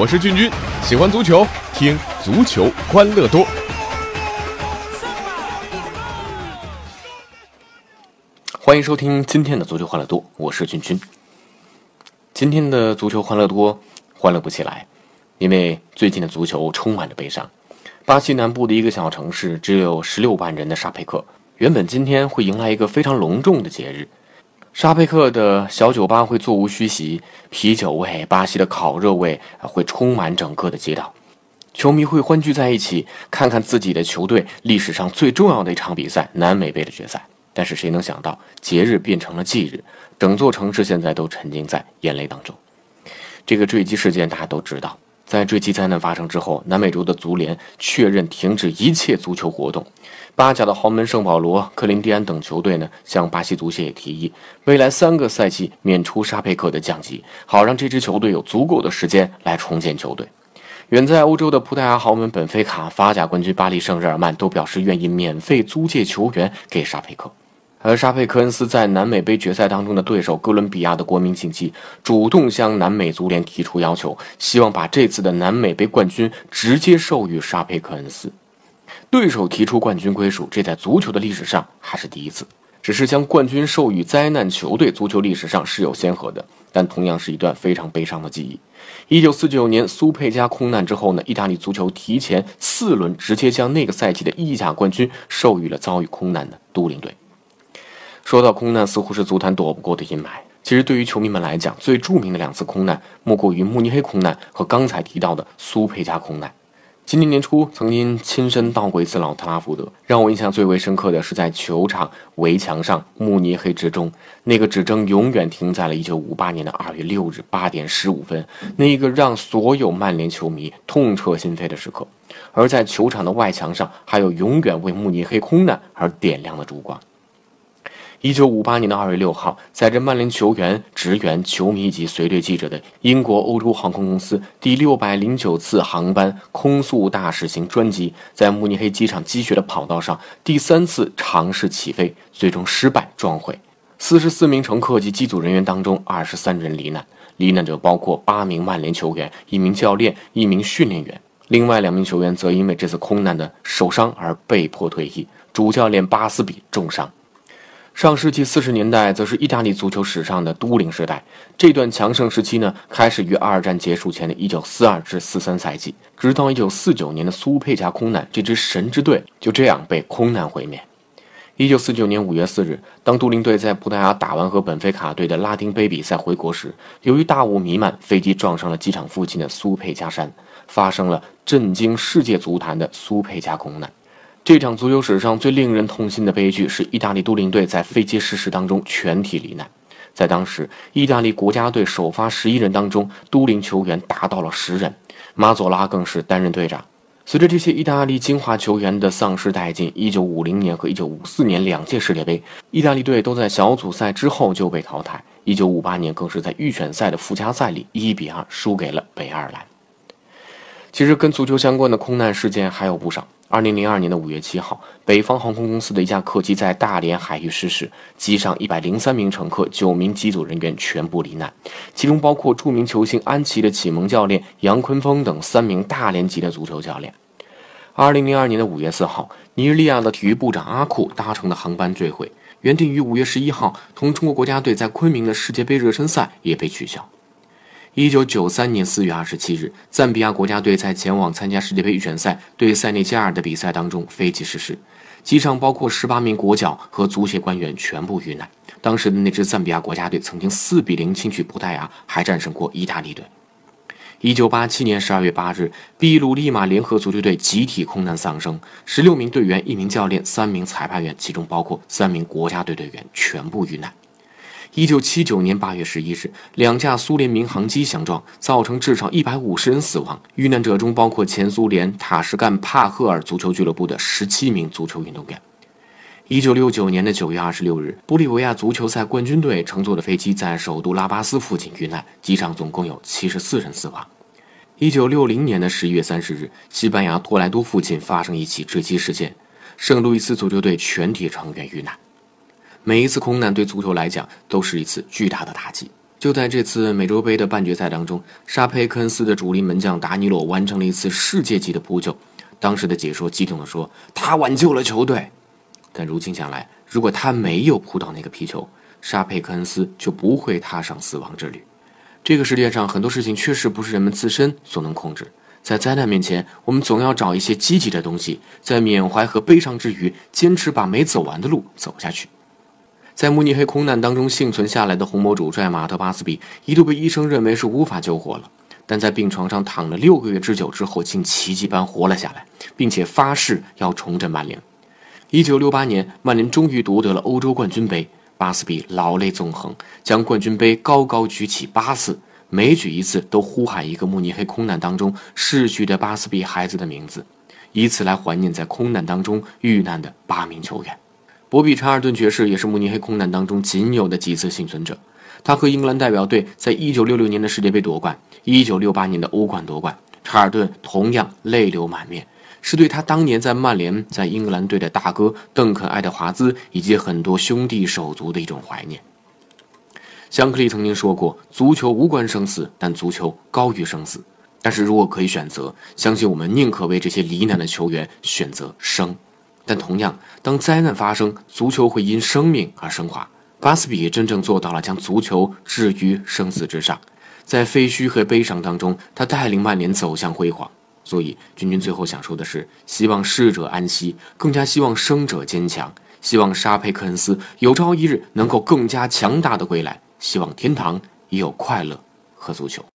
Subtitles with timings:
[0.00, 0.48] 我是俊君，
[0.80, 3.44] 喜欢足球，听足球欢乐多。
[8.60, 11.00] 欢迎收听今天的足球欢乐多，我是俊君。
[12.32, 13.76] 今天的足球欢乐多
[14.14, 14.86] 欢乐不起来，
[15.38, 17.50] 因为最近的足球充满着悲伤。
[18.04, 21.24] 巴西南部的一个小城市，只有十六万人的沙佩克，
[21.56, 24.06] 原本今天会迎来一个非常隆重的节日。
[24.78, 27.20] 沙佩克的小酒吧会座无虚席，
[27.50, 31.12] 啤酒味、巴西的烤肉味会充满整个的街道，
[31.74, 37.20] 球迷会欢聚在一起，看看自己的球队历史上最重要的一场比赛——南美杯的决赛。
[37.52, 39.82] 但是谁能想到，节日变成了忌日，
[40.16, 42.54] 整座城市现在都沉浸在眼泪当中。
[43.44, 44.96] 这个坠机事件大家都知道。
[45.28, 49.86] 在坠机灾难发生之后，南美洲的足联确认停止一切足球活动。
[50.34, 54.32] 巴甲的豪门圣保罗、克林蒂安等球队呢，向巴西足协也提议，
[54.64, 60.26] 未来三个赛季免除沙佩克的降级，好让这支球队有足够的时间来重建球队。
[60.88, 67.30] 远在欧洲的葡萄牙豪门本菲卡、法甲冠军巴黎圣日耳曼都表示愿意免费租借球员给沙佩克。
[67.80, 78.32] 而沙佩克恩斯在南美杯决赛当中的对手哥伦比亚的国民竞技主动向南美足联提出要求，希望把这次的南美杯冠军直接授予沙佩克恩斯。
[79.10, 82.46] 对手提出冠军归属，这在足球的历史上还是第一次。
[82.80, 88.58] 只是将冠军授予灾难球队，足球历史上是有先河的，但同样是一段非常悲伤的记忆。
[89.08, 97.14] 一九四九年苏佩加空难之后呢，意大利足球提前四轮直接将那个赛季的意甲冠军授予了遭遇空难的都灵队。
[98.28, 100.26] 说到空难，似乎是足坛躲不过的阴霾。
[100.62, 106.52] 其实，对于球迷们来讲，最著名的两次空难，莫过于慕尼黑空难和刚才提到的苏佩加空难。
[107.06, 114.12] 今年年初，曾经亲身到过一次老特拉福德，让我印象最为深刻的是在球场围墙上慕尼黑之钟，
[114.44, 122.06] 那个指针永远停在了1958年的2月6日8点15分，那一个让所有曼联球迷痛彻心扉的时刻。
[122.52, 127.00] 而在球场的外墙上，还有永远为慕尼黑空难而点亮的烛光。
[128.20, 143.56] 一九五八年的二月六号，载着曼联球员、职员、球迷以及随队记者的英国欧洲航空公司第六百零九次航班空速大使型专机，在慕尼黑机场积雪的跑道上第三次尝试起飞，最终失败撞毁。
[144.00, 151.20] 四十四名乘客及机组人员当中，二十三人罹难，罹难者包括八名曼联球员、一名教练、一名训练员。
[151.46, 157.08] 另外两名球员则因为这次空难的受伤而被迫退役，主教练巴斯比重伤。
[157.98, 161.20] 上世纪四十年代，则是意大利足球史上的都灵时代。
[161.56, 170.80] 这段强盛时期呢，开始于二战结束前的一九四二至四三赛季，直到一九四九年的苏佩加空难，这支神之队就这样被空难毁灭。
[171.56, 176.72] 一九四九年五月四日，当都灵队在葡萄牙打完和本菲卡队的拉丁杯比赛回国时，
[177.02, 180.32] 由于大雾弥漫，飞机撞上了机场附近的苏佩加山，
[180.68, 183.90] 发生了震惊世界足坛的苏佩加空难。
[184.48, 189.70] 这场足球史上最令人痛心的悲剧是意大利都灵队在飞机失事当中全体罹难。
[190.14, 194.94] 在当时，意大利国家队首发十一人当中，都灵球员达到了十人，
[195.34, 196.82] 马佐拉更是担任队长。
[197.26, 205.22] 随着这些意大利精华球员的丧失殆尽，1950年和1954年两届世界杯，意大利队都在小组赛之后就被淘汰。
[205.44, 209.62] 1958年更是在预选赛的附加赛里1比2输给了北爱尔兰。
[210.90, 213.28] 其实跟足球相关的空难事件还有不少。
[213.50, 221.50] 二零零二年的五月七号，北方航空公司的一架客机在大连海域失事，机上一百零三名乘客、九名机组人员全部罹难，
[221.94, 227.14] 其中包括著名球星安琪的启蒙教练杨坤峰等三名大连籍的足球教练。
[227.94, 237.08] 二零零二年的五月四号，尼日利亚的体育部长阿库搭乘的航班坠毁，原定于五月十一号同中国国家队在昆明的世界杯热身赛也被取消。
[238.00, 244.78] 一九九三年四月二十七日，赞比亚国家队在前往参加世界杯预选赛对塞内加尔的比赛当中飞机失事，
[245.24, 248.48] 机上包括十八名国脚和足协官员全部遇难。
[248.80, 253.24] 当时的那支赞比亚国家队曾经四比零轻取葡萄牙，还战胜过意大利队。
[254.20, 263.92] 一九八七年十二月八日，秘鲁利马联合足球队集体空难丧生，十六名队员、一名教练、三名裁判员，其中包括三名国家队队员全部遇难。
[264.74, 270.20] 一九七九年八月十一日，两架苏联民航机相撞，造成至少一百五十人死亡。
[270.34, 275.40] 遇难者中包括前苏联塔什干帕赫尔足球俱乐部的十七名足球运动员。
[276.28, 284.06] 一九六九年的九月二十六日，玻利维亚足球赛冠军队乘坐的飞机在首都拉巴斯附近遇难，机上总共有七十四人死亡。
[284.76, 289.34] 一九六零年的十一月三十日，西班牙托莱多附近发生一起坠机事件，
[289.78, 291.98] 圣路易斯足球队全体成员遇难。
[292.84, 295.90] 每一次空难对足球来讲都是一次巨大的打击。
[296.18, 302.16] 就在这次美洲杯的半决赛当中，沙佩克恩斯的主力门将达尼洛完成了一次世界级的扑救。
[302.58, 305.30] 当时的解说激动地说：“他挽救了球队。”
[305.92, 308.68] 但如今想来，如果他没有扑到那个皮球，
[309.00, 311.62] 沙佩克恩斯就不会踏上死亡之旅。
[312.24, 315.30] 这个世界上很多事情确实不是人们自身所能控制。
[315.62, 322.28] 在灾难面前，我们总要找一些积极的东西，在缅怀和悲伤之余，坚持把没走完的路走下去。
[323.18, 328.48] 在慕尼黑空难当中幸存下来的红魔主帅马特·巴斯比一度被医生认为是无法救活了，
[328.86, 334.56] 但在病床上躺了六个月之久之后，竟奇迹般活了下来，并且发誓要重振曼联。
[335.30, 339.74] 一九六八年，曼联终于夺得了欧洲冠军杯，巴斯比老泪纵横，
[340.04, 342.16] 将冠军杯高高举起八次，
[342.50, 347.26] 每举一次都呼喊一个慕尼黑空难当中逝去的巴斯比孩子的名字，
[347.72, 350.96] 以此来怀念在空难当中遇难的八名球员。
[351.48, 354.98] 博比·查尔顿爵士也是慕尼黑空难当中仅有的几次幸存者。
[355.42, 359.96] 他和英格兰代表队在1966年的世界杯夺冠，1968年的欧冠夺冠。
[360.24, 362.26] 查尔顿同样泪流满面，
[362.60, 369.00] 是对他当年在曼联、在英格兰队的大哥邓肯·爱德华兹以及很多兄弟手足的一种怀念。
[370.28, 374.22] 香克利曾经说过：“足球无关生死，但足球高于生死。
[374.60, 379.16] 但是如果可以选择，相信我们宁可为这些罹难的球员选择生。”
[379.68, 383.28] 但同样，当灾难发生，足球会因生命而升华。
[383.60, 386.98] 巴斯比真正做到了将足球置于生死之上，
[387.44, 390.68] 在废墟和悲伤当中，他带领曼联走向辉煌。
[391.04, 395.92] 所以，君君最后想说的是：希望逝者安息，更加希望生者坚强。
[396.22, 400.00] 希望沙佩克恩斯有朝一日能够更加强大的归来。
[400.18, 400.98] 希望天堂
[401.28, 402.00] 也有快乐
[402.34, 402.82] 和足球。